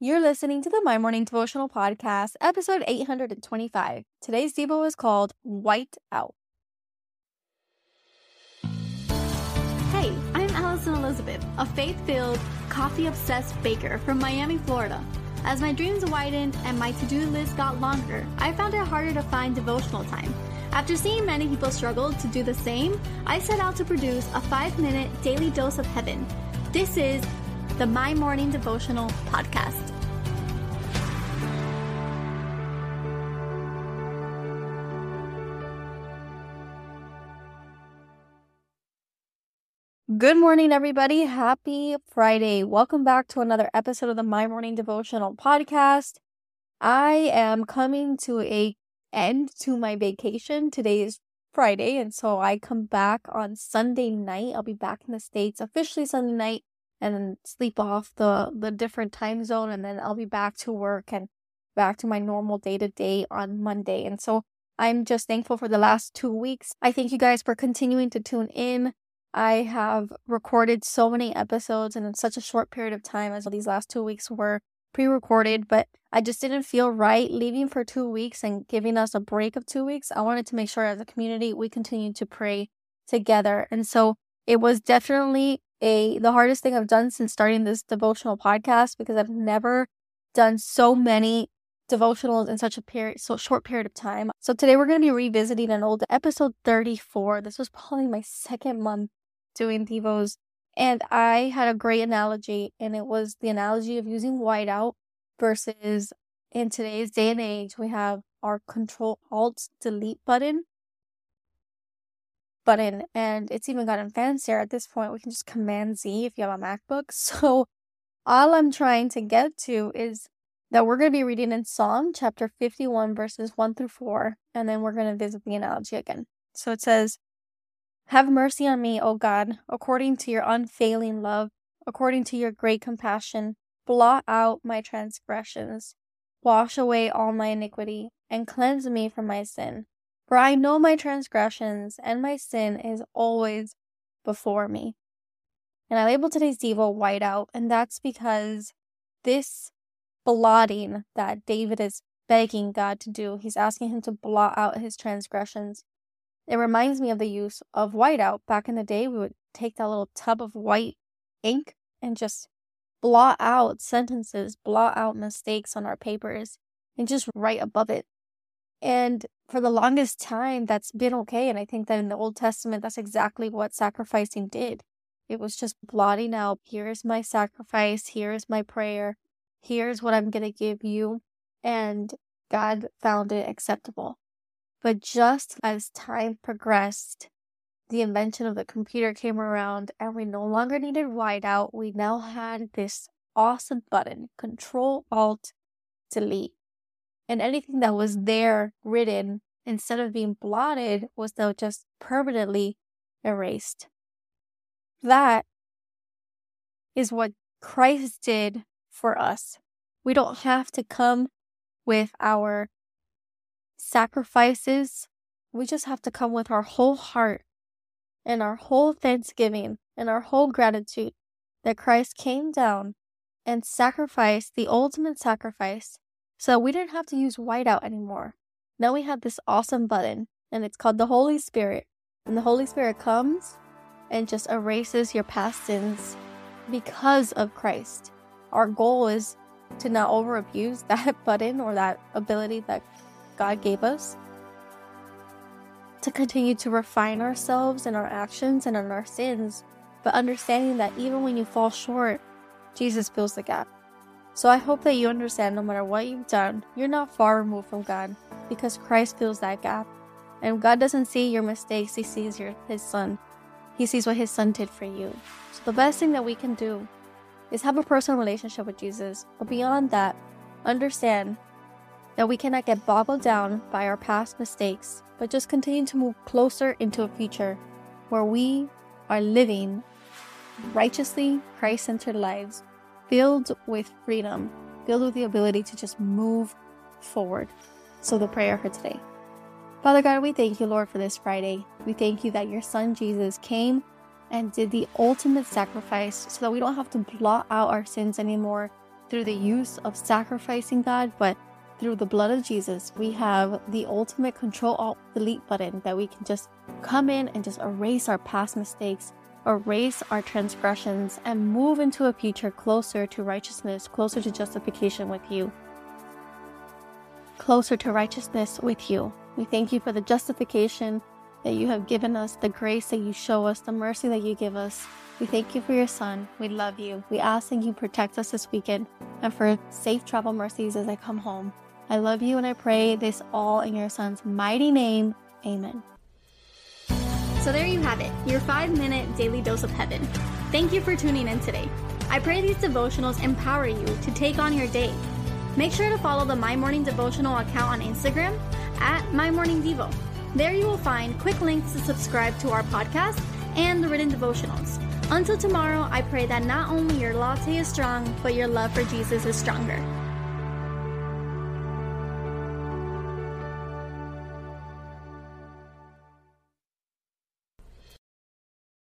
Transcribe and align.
You're 0.00 0.20
listening 0.20 0.62
to 0.62 0.70
the 0.70 0.80
My 0.84 0.96
Morning 0.96 1.24
Devotional 1.24 1.68
Podcast, 1.68 2.34
episode 2.40 2.84
825. 2.86 4.04
Today's 4.22 4.54
Devo 4.54 4.86
is 4.86 4.94
called 4.94 5.32
White 5.42 5.96
Out. 6.12 6.36
Hey, 9.90 10.14
I'm 10.34 10.50
Alison 10.50 10.94
Elizabeth, 10.94 11.44
a 11.58 11.66
faith 11.66 12.00
filled, 12.06 12.38
coffee 12.68 13.08
obsessed 13.08 13.60
baker 13.60 13.98
from 13.98 14.20
Miami, 14.20 14.58
Florida. 14.58 15.04
As 15.42 15.60
my 15.60 15.72
dreams 15.72 16.04
widened 16.04 16.56
and 16.62 16.78
my 16.78 16.92
to 16.92 17.06
do 17.06 17.26
list 17.26 17.56
got 17.56 17.80
longer, 17.80 18.24
I 18.38 18.52
found 18.52 18.74
it 18.74 18.86
harder 18.86 19.12
to 19.14 19.22
find 19.22 19.52
devotional 19.52 20.04
time. 20.04 20.32
After 20.70 20.94
seeing 20.96 21.26
many 21.26 21.48
people 21.48 21.72
struggle 21.72 22.12
to 22.12 22.28
do 22.28 22.44
the 22.44 22.54
same, 22.54 23.00
I 23.26 23.40
set 23.40 23.58
out 23.58 23.74
to 23.74 23.84
produce 23.84 24.28
a 24.32 24.40
five 24.42 24.78
minute 24.78 25.10
daily 25.22 25.50
dose 25.50 25.80
of 25.80 25.86
heaven. 25.86 26.24
This 26.70 26.96
is 26.96 27.20
the 27.78 27.86
My 27.86 28.12
Morning 28.12 28.50
Devotional 28.50 29.08
Podcast. 29.30 29.87
Good 40.16 40.38
morning, 40.38 40.72
everybody. 40.72 41.24
Happy 41.24 41.94
Friday. 42.08 42.64
Welcome 42.64 43.04
back 43.04 43.28
to 43.28 43.42
another 43.42 43.68
episode 43.74 44.08
of 44.08 44.16
the 44.16 44.22
My 44.22 44.46
Morning 44.46 44.74
Devotional 44.74 45.36
Podcast. 45.36 46.14
I 46.80 47.12
am 47.30 47.66
coming 47.66 48.16
to 48.22 48.40
a 48.40 48.74
end 49.12 49.50
to 49.60 49.76
my 49.76 49.96
vacation. 49.96 50.70
Today 50.70 51.02
is 51.02 51.20
Friday, 51.52 51.98
and 51.98 52.14
so 52.14 52.40
I 52.40 52.58
come 52.58 52.86
back 52.86 53.20
on 53.30 53.54
Sunday 53.54 54.08
night. 54.08 54.54
I'll 54.54 54.62
be 54.62 54.72
back 54.72 55.02
in 55.06 55.12
the 55.12 55.20
States 55.20 55.60
officially 55.60 56.06
Sunday 56.06 56.32
night 56.32 56.62
and 57.02 57.36
sleep 57.44 57.78
off 57.78 58.10
the 58.16 58.50
the 58.58 58.70
different 58.70 59.12
time 59.12 59.44
zone 59.44 59.68
and 59.68 59.84
then 59.84 60.00
I'll 60.00 60.14
be 60.14 60.24
back 60.24 60.56
to 60.58 60.72
work 60.72 61.12
and 61.12 61.28
back 61.76 61.98
to 61.98 62.06
my 62.06 62.18
normal 62.18 62.56
day 62.56 62.78
to 62.78 62.88
day 62.88 63.26
on 63.30 63.62
Monday. 63.62 64.06
And 64.06 64.18
so 64.22 64.44
I'm 64.78 65.04
just 65.04 65.28
thankful 65.28 65.58
for 65.58 65.68
the 65.68 65.76
last 65.76 66.14
2 66.14 66.32
weeks. 66.32 66.72
I 66.80 66.92
thank 66.92 67.12
you 67.12 67.18
guys 67.18 67.42
for 67.42 67.54
continuing 67.54 68.08
to 68.08 68.20
tune 68.20 68.48
in. 68.54 68.94
I 69.34 69.62
have 69.62 70.12
recorded 70.26 70.84
so 70.84 71.10
many 71.10 71.34
episodes 71.36 71.96
and 71.96 72.06
in 72.06 72.14
such 72.14 72.36
a 72.36 72.40
short 72.40 72.70
period 72.70 72.92
of 72.92 73.02
time 73.02 73.32
as 73.32 73.46
these 73.46 73.66
last 73.66 73.90
two 73.90 74.02
weeks 74.02 74.30
were 74.30 74.60
pre 74.92 75.06
recorded, 75.06 75.68
but 75.68 75.86
I 76.12 76.20
just 76.20 76.40
didn't 76.40 76.62
feel 76.62 76.90
right 76.90 77.30
leaving 77.30 77.68
for 77.68 77.84
two 77.84 78.08
weeks 78.08 78.42
and 78.42 78.66
giving 78.66 78.96
us 78.96 79.14
a 79.14 79.20
break 79.20 79.56
of 79.56 79.66
two 79.66 79.84
weeks. 79.84 80.10
I 80.14 80.22
wanted 80.22 80.46
to 80.46 80.54
make 80.54 80.70
sure 80.70 80.84
as 80.84 81.00
a 81.00 81.04
community 81.04 81.52
we 81.52 81.68
continue 81.68 82.12
to 82.14 82.26
pray 82.26 82.70
together. 83.06 83.68
And 83.70 83.86
so 83.86 84.16
it 84.46 84.60
was 84.60 84.80
definitely 84.80 85.60
a 85.80 86.18
the 86.18 86.32
hardest 86.32 86.62
thing 86.62 86.74
I've 86.74 86.86
done 86.86 87.10
since 87.10 87.32
starting 87.32 87.64
this 87.64 87.82
devotional 87.82 88.36
podcast 88.36 88.96
because 88.96 89.16
I've 89.16 89.28
never 89.28 89.88
done 90.34 90.58
so 90.58 90.94
many 90.94 91.48
devotionals 91.90 92.48
in 92.48 92.58
such 92.58 92.76
a 92.76 92.82
period 92.82 93.20
so 93.20 93.36
short 93.36 93.64
period 93.64 93.86
of 93.86 93.94
time. 93.94 94.30
So 94.40 94.52
today 94.52 94.76
we're 94.76 94.86
going 94.86 95.00
to 95.00 95.06
be 95.06 95.10
revisiting 95.10 95.70
an 95.70 95.82
old 95.82 96.04
episode 96.10 96.52
34. 96.64 97.42
This 97.42 97.58
was 97.58 97.70
probably 97.70 98.06
my 98.06 98.22
second 98.22 98.80
month 98.82 99.10
doing 99.58 99.84
Devos. 99.84 100.36
And 100.76 101.02
I 101.10 101.52
had 101.52 101.68
a 101.68 101.74
great 101.74 102.02
analogy, 102.02 102.72
and 102.78 102.94
it 102.94 103.06
was 103.06 103.36
the 103.40 103.48
analogy 103.48 103.98
of 103.98 104.06
using 104.06 104.38
whiteout 104.38 104.92
versus 105.40 106.12
in 106.52 106.70
today's 106.70 107.10
day 107.10 107.30
and 107.30 107.40
age, 107.40 107.76
we 107.76 107.88
have 107.88 108.20
our 108.42 108.60
control 108.66 109.18
alt 109.30 109.68
delete 109.80 110.20
button. 110.24 110.64
Button 112.64 113.04
and 113.14 113.50
it's 113.50 113.68
even 113.68 113.86
gotten 113.86 114.10
fancier 114.10 114.60
at 114.60 114.70
this 114.70 114.86
point. 114.86 115.12
We 115.12 115.20
can 115.20 115.30
just 115.30 115.46
command 115.46 115.98
z 115.98 116.26
if 116.26 116.36
you 116.36 116.44
have 116.44 116.60
a 116.60 116.62
macbook. 116.62 117.04
So 117.12 117.66
all 118.26 118.52
i'm 118.54 118.70
trying 118.70 119.08
to 119.10 119.22
get 119.22 119.56
to 119.56 119.90
is 119.94 120.28
that 120.70 120.84
we're 120.84 120.98
going 120.98 121.10
to 121.10 121.18
be 121.18 121.24
reading 121.24 121.50
in 121.50 121.64
psalm 121.64 122.12
chapter 122.14 122.50
51 122.58 123.14
verses 123.14 123.52
1 123.56 123.74
through 123.74 123.88
4 123.88 124.36
and 124.54 124.68
then 124.68 124.82
we're 124.82 124.92
going 124.92 125.10
to 125.10 125.16
visit 125.16 125.44
the 125.44 125.54
analogy 125.54 125.96
again. 125.96 126.26
So 126.54 126.72
it 126.72 126.82
says 126.82 127.18
have 128.08 128.30
mercy 128.30 128.66
on 128.66 128.80
me, 128.80 129.00
O 129.00 129.16
God, 129.16 129.58
according 129.68 130.16
to 130.18 130.30
your 130.30 130.42
unfailing 130.44 131.20
love, 131.20 131.50
according 131.86 132.24
to 132.24 132.36
your 132.36 132.50
great 132.52 132.80
compassion. 132.80 133.56
Blot 133.86 134.24
out 134.26 134.60
my 134.62 134.80
transgressions, 134.80 135.94
wash 136.42 136.76
away 136.76 137.10
all 137.10 137.32
my 137.32 137.48
iniquity, 137.48 138.10
and 138.30 138.46
cleanse 138.46 138.86
me 138.88 139.08
from 139.08 139.26
my 139.26 139.42
sin. 139.42 139.86
For 140.26 140.36
I 140.36 140.54
know 140.54 140.78
my 140.78 140.96
transgressions, 140.96 141.98
and 142.02 142.20
my 142.20 142.36
sin 142.36 142.78
is 142.78 143.02
always 143.14 143.74
before 144.24 144.68
me. 144.68 144.94
And 145.90 145.98
I 145.98 146.04
labeled 146.04 146.32
today's 146.32 146.58
Devo 146.58 146.92
white 146.92 147.22
out, 147.22 147.48
and 147.54 147.70
that's 147.70 147.98
because 147.98 148.72
this 149.24 149.70
blotting 150.24 151.04
that 151.14 151.46
David 151.46 151.80
is 151.80 152.02
begging 152.28 152.72
God 152.72 153.00
to 153.00 153.10
do, 153.10 153.38
he's 153.40 153.56
asking 153.56 153.88
him 153.88 154.02
to 154.02 154.12
blot 154.12 154.56
out 154.56 154.78
his 154.78 154.96
transgressions. 154.96 155.84
It 156.48 156.56
reminds 156.56 157.00
me 157.00 157.10
of 157.10 157.18
the 157.18 157.28
use 157.28 157.62
of 157.74 157.92
whiteout. 157.92 158.40
Back 158.48 158.68
in 158.68 158.74
the 158.74 158.82
day, 158.82 159.06
we 159.06 159.18
would 159.18 159.34
take 159.52 159.76
that 159.76 159.88
little 159.88 160.08
tub 160.14 160.40
of 160.40 160.54
white 160.54 160.96
ink 161.42 161.74
and 162.00 162.16
just 162.16 162.48
blot 163.02 163.36
out 163.38 163.82
sentences, 163.82 164.56
blot 164.56 164.96
out 164.96 165.14
mistakes 165.14 165.76
on 165.76 165.84
our 165.84 165.96
papers, 165.96 166.58
and 166.96 167.06
just 167.06 167.28
write 167.34 167.60
above 167.60 167.90
it. 167.90 168.06
And 168.80 169.26
for 169.46 169.60
the 169.60 169.70
longest 169.70 170.20
time, 170.20 170.64
that's 170.64 170.90
been 170.90 171.12
okay. 171.14 171.50
And 171.50 171.58
I 171.58 171.66
think 171.66 171.86
that 171.88 171.98
in 171.98 172.08
the 172.08 172.16
Old 172.16 172.36
Testament, 172.36 172.82
that's 172.82 172.98
exactly 172.98 173.50
what 173.50 173.74
sacrificing 173.74 174.48
did. 174.48 174.82
It 175.28 175.38
was 175.38 175.54
just 175.54 175.76
blotting 175.86 176.34
out 176.34 176.60
here's 176.64 177.04
my 177.04 177.20
sacrifice, 177.20 178.08
here's 178.14 178.48
my 178.48 178.62
prayer, 178.62 179.18
here's 179.60 180.02
what 180.02 180.14
I'm 180.14 180.30
going 180.30 180.44
to 180.44 180.52
give 180.52 180.82
you. 180.82 181.20
And 181.62 182.14
God 182.50 182.86
found 183.02 183.32
it 183.32 183.46
acceptable. 183.46 184.16
But 184.82 185.00
just 185.00 185.58
as 185.62 185.90
time 185.90 186.38
progressed, 186.42 187.28
the 187.90 188.02
invention 188.02 188.46
of 188.46 188.54
the 188.54 188.64
computer 188.64 189.12
came 189.14 189.40
around 189.40 189.90
and 189.98 190.14
we 190.14 190.24
no 190.24 190.44
longer 190.44 190.78
needed 190.78 191.06
whiteout. 191.06 191.70
We 191.72 191.90
now 191.92 192.18
had 192.18 192.72
this 192.74 193.08
awesome 193.34 193.82
button, 193.90 194.28
Control 194.36 195.04
Alt 195.10 195.52
Delete. 196.10 196.52
And 197.28 197.42
anything 197.42 197.80
that 197.80 197.94
was 197.94 198.18
there 198.18 198.72
written 198.84 199.40
instead 199.66 200.00
of 200.00 200.12
being 200.12 200.36
blotted 200.40 201.08
was 201.16 201.36
now 201.36 201.52
just 201.52 201.84
permanently 202.00 202.76
erased. 203.24 203.88
That 205.02 205.44
is 206.94 207.12
what 207.12 207.32
Christ 207.60 208.22
did 208.22 208.64
for 208.90 209.18
us. 209.18 209.58
We 210.04 210.14
don't 210.14 210.38
have 210.38 210.70
to 210.72 210.82
come 210.82 211.28
with 211.84 212.12
our 212.20 212.70
sacrifices. 213.78 215.08
We 215.52 215.66
just 215.66 215.86
have 215.86 216.02
to 216.02 216.10
come 216.10 216.32
with 216.32 216.50
our 216.50 216.62
whole 216.62 216.96
heart 216.96 217.42
and 218.24 218.42
our 218.42 218.56
whole 218.56 218.92
thanksgiving 218.92 219.78
and 219.96 220.10
our 220.10 220.20
whole 220.20 220.48
gratitude 220.48 221.14
that 221.64 221.76
Christ 221.76 222.16
came 222.16 222.52
down 222.52 222.94
and 223.46 223.64
sacrificed 223.64 224.54
the 224.54 224.68
ultimate 224.68 225.18
sacrifice 225.18 225.98
so 226.38 226.52
that 226.52 226.58
we 226.60 226.72
didn't 226.72 226.90
have 226.90 227.06
to 227.06 227.16
use 227.16 227.36
whiteout 227.36 227.82
anymore. 227.82 228.34
Now 228.78 228.92
we 228.92 229.02
have 229.02 229.22
this 229.22 229.40
awesome 229.46 229.86
button 229.86 230.28
and 230.52 230.64
it's 230.64 230.76
called 230.76 230.98
the 230.98 231.06
Holy 231.06 231.38
Spirit. 231.38 231.86
And 232.26 232.36
the 232.36 232.42
Holy 232.42 232.66
Spirit 232.66 232.98
comes 232.98 233.56
and 234.10 234.28
just 234.28 234.50
erases 234.50 235.14
your 235.14 235.24
past 235.24 235.64
sins 235.64 236.16
because 236.70 237.32
of 237.32 237.54
Christ. 237.54 238.12
Our 238.52 238.66
goal 238.66 239.08
is 239.08 239.36
to 239.80 239.88
not 239.88 240.10
over 240.10 240.36
abuse 240.36 240.82
that 240.88 241.16
button 241.24 241.60
or 241.60 241.74
that 241.74 242.00
ability 242.14 242.60
that 242.66 242.82
God 243.38 243.62
gave 243.62 243.84
us, 243.84 244.16
to 246.02 246.10
continue 246.10 246.54
to 246.56 246.70
refine 246.70 247.20
ourselves 247.20 247.86
in 247.86 247.94
our 247.94 248.06
actions 248.06 248.66
and 248.66 248.76
in 248.76 248.90
our 248.90 249.04
sins, 249.04 249.64
but 250.02 250.14
understanding 250.14 250.76
that 250.78 250.92
even 250.98 251.22
when 251.22 251.36
you 251.36 251.44
fall 251.44 251.70
short, 251.70 252.20
Jesus 252.74 253.08
fills 253.08 253.34
the 253.34 253.42
gap. 253.42 253.68
So 254.34 254.48
I 254.48 254.56
hope 254.56 254.84
that 254.84 254.94
you 254.94 255.08
understand 255.08 255.56
no 255.56 255.62
matter 255.62 255.84
what 255.84 256.06
you've 256.06 256.28
done, 256.28 256.64
you're 256.76 256.86
not 256.86 257.12
far 257.12 257.38
removed 257.38 257.68
from 257.68 257.82
God 257.82 258.14
because 258.48 258.78
Christ 258.78 259.18
fills 259.18 259.40
that 259.40 259.62
gap. 259.62 259.86
And 260.40 260.62
God 260.62 260.78
doesn't 260.78 261.06
see 261.06 261.28
your 261.28 261.42
mistakes, 261.42 261.96
He 261.96 262.04
sees 262.04 262.38
your, 262.38 262.54
His 262.68 262.80
Son. 262.80 263.18
He 263.76 263.86
sees 263.86 264.06
what 264.06 264.16
His 264.16 264.30
Son 264.30 264.52
did 264.52 264.70
for 264.70 264.84
you. 264.84 265.16
So 265.52 265.62
the 265.64 265.72
best 265.72 265.98
thing 265.98 266.12
that 266.12 266.24
we 266.24 266.36
can 266.36 266.54
do 266.54 266.86
is 267.50 267.62
have 267.62 267.78
a 267.78 267.82
personal 267.82 268.20
relationship 268.20 268.66
with 268.66 268.78
Jesus. 268.78 269.26
But 269.38 269.48
beyond 269.48 269.90
that, 269.90 270.14
understand 270.64 271.36
that 272.18 272.28
we 272.28 272.36
cannot 272.36 272.66
get 272.66 272.84
boggled 272.84 273.22
down 273.22 273.62
by 273.70 273.86
our 273.86 273.96
past 273.96 274.40
mistakes, 274.40 275.04
but 275.20 275.30
just 275.30 275.48
continue 275.48 275.86
to 275.86 275.96
move 275.96 276.16
closer 276.24 276.74
into 276.80 277.04
a 277.04 277.08
future 277.08 277.56
where 278.08 278.24
we 278.24 278.68
are 279.08 279.20
living 279.20 279.84
righteously 280.74 281.40
Christ 281.60 281.84
centered 281.84 282.16
lives, 282.16 282.64
filled 283.08 283.56
with 283.68 283.92
freedom, 284.04 284.50
filled 284.84 285.02
with 285.02 285.14
the 285.14 285.22
ability 285.22 285.62
to 285.62 285.76
just 285.76 286.00
move 286.00 286.56
forward. 287.00 287.46
So, 288.00 288.18
the 288.18 288.26
prayer 288.26 288.58
for 288.58 288.68
today. 288.68 288.98
Father 289.84 290.02
God, 290.02 290.20
we 290.20 290.32
thank 290.32 290.58
you, 290.58 290.66
Lord, 290.66 290.88
for 290.88 290.98
this 290.98 291.16
Friday. 291.16 291.64
We 291.86 291.92
thank 291.92 292.24
you 292.24 292.32
that 292.32 292.48
your 292.48 292.62
Son 292.62 292.96
Jesus 292.96 293.38
came 293.38 293.84
and 294.32 294.50
did 294.50 294.72
the 294.72 294.88
ultimate 294.98 295.46
sacrifice 295.46 296.26
so 296.28 296.40
that 296.40 296.50
we 296.50 296.58
don't 296.58 296.74
have 296.74 296.90
to 296.90 296.98
blot 296.98 297.46
out 297.48 297.70
our 297.70 297.84
sins 297.84 298.18
anymore 298.18 298.72
through 299.08 299.22
the 299.22 299.32
use 299.32 299.78
of 299.84 299.96
sacrificing 299.96 300.82
God, 300.82 301.12
but 301.16 301.36
through 301.78 301.96
the 301.96 302.06
blood 302.06 302.30
of 302.30 302.42
Jesus, 302.42 302.92
we 302.96 303.12
have 303.12 303.60
the 303.68 303.86
ultimate 303.86 304.34
control 304.34 304.74
alt 304.76 304.98
delete 305.14 305.46
button 305.46 305.80
that 305.84 305.96
we 305.96 306.06
can 306.06 306.24
just 306.24 306.48
come 306.82 307.08
in 307.08 307.28
and 307.28 307.44
just 307.44 307.60
erase 307.60 308.08
our 308.08 308.18
past 308.18 308.56
mistakes, 308.56 309.12
erase 309.46 310.02
our 310.10 310.20
transgressions, 310.20 311.20
and 311.24 311.48
move 311.48 311.78
into 311.78 312.06
a 312.06 312.12
future 312.12 312.50
closer 312.50 313.06
to 313.06 313.22
righteousness, 313.22 313.86
closer 313.86 314.20
to 314.20 314.30
justification 314.30 315.08
with 315.08 315.22
you. 315.30 315.52
Closer 317.38 317.76
to 317.76 317.92
righteousness 317.92 318.58
with 318.60 318.90
you. 318.90 319.12
We 319.36 319.44
thank 319.44 319.72
you 319.72 319.78
for 319.78 319.92
the 319.92 320.00
justification 320.00 321.00
that 321.44 321.52
you 321.52 321.68
have 321.68 321.86
given 321.86 322.16
us, 322.16 322.34
the 322.36 322.48
grace 322.48 322.90
that 322.90 322.96
you 322.96 323.12
show 323.12 323.46
us, 323.46 323.60
the 323.60 323.70
mercy 323.70 324.08
that 324.08 324.22
you 324.24 324.34
give 324.34 324.56
us. 324.56 324.84
We 325.20 325.26
thank 325.26 325.54
you 325.54 325.60
for 325.60 325.72
your 325.72 325.86
son. 325.86 326.26
We 326.40 326.48
love 326.48 326.80
you. 326.80 327.04
We 327.08 327.20
ask 327.20 327.50
that 327.50 327.62
you 327.62 327.72
protect 327.72 328.18
us 328.18 328.32
this 328.32 328.50
weekend 328.50 328.86
and 329.22 329.32
for 329.32 329.56
safe 329.70 330.04
travel 330.04 330.32
mercies 330.32 330.74
as 330.74 330.88
I 330.88 330.96
come 330.96 331.18
home. 331.18 331.52
I 331.90 331.98
love 331.98 332.20
you 332.20 332.36
and 332.36 332.46
I 332.46 332.52
pray 332.52 332.96
this 332.96 333.22
all 333.32 333.60
in 333.60 333.74
your 333.74 333.88
son's 333.88 334.24
mighty 334.24 334.70
name. 334.70 335.14
Amen. 335.46 335.82
So 337.40 337.52
there 337.52 337.66
you 337.66 337.80
have 337.80 338.00
it, 338.00 338.12
your 338.26 338.40
five 338.40 338.76
minute 338.76 339.16
daily 339.16 339.40
dose 339.40 339.62
of 339.62 339.70
heaven. 339.70 340.04
Thank 340.52 340.72
you 340.72 340.80
for 340.80 340.94
tuning 340.94 341.28
in 341.28 341.40
today. 341.40 341.68
I 342.10 342.18
pray 342.18 342.40
these 342.40 342.56
devotionals 342.56 343.22
empower 343.22 343.66
you 343.66 343.86
to 343.86 344.10
take 344.12 344.38
on 344.38 344.52
your 344.52 344.66
day. 344.68 344.92
Make 345.56 345.72
sure 345.72 345.88
to 345.88 345.98
follow 345.98 346.24
the 346.24 346.36
My 346.36 346.56
Morning 346.56 346.84
Devotional 346.84 347.38
account 347.38 347.72
on 347.72 347.80
Instagram 347.80 348.38
at 348.80 349.10
My 349.12 349.30
Morning 349.30 349.62
Devo. 349.62 349.92
There 350.34 350.52
you 350.52 350.66
will 350.66 350.78
find 350.78 351.18
quick 351.18 351.40
links 351.40 351.72
to 351.72 351.78
subscribe 351.78 352.38
to 352.40 352.50
our 352.50 352.62
podcast 352.64 353.20
and 353.56 353.82
the 353.82 353.88
written 353.88 354.10
devotionals. 354.10 354.78
Until 355.10 355.38
tomorrow, 355.38 355.88
I 355.90 356.02
pray 356.02 356.26
that 356.26 356.44
not 356.44 356.70
only 356.70 357.00
your 357.00 357.14
latte 357.14 357.56
is 357.56 357.68
strong, 357.68 358.14
but 358.22 358.34
your 358.34 358.46
love 358.46 358.74
for 358.74 358.84
Jesus 358.84 359.24
is 359.24 359.36
stronger. 359.36 359.82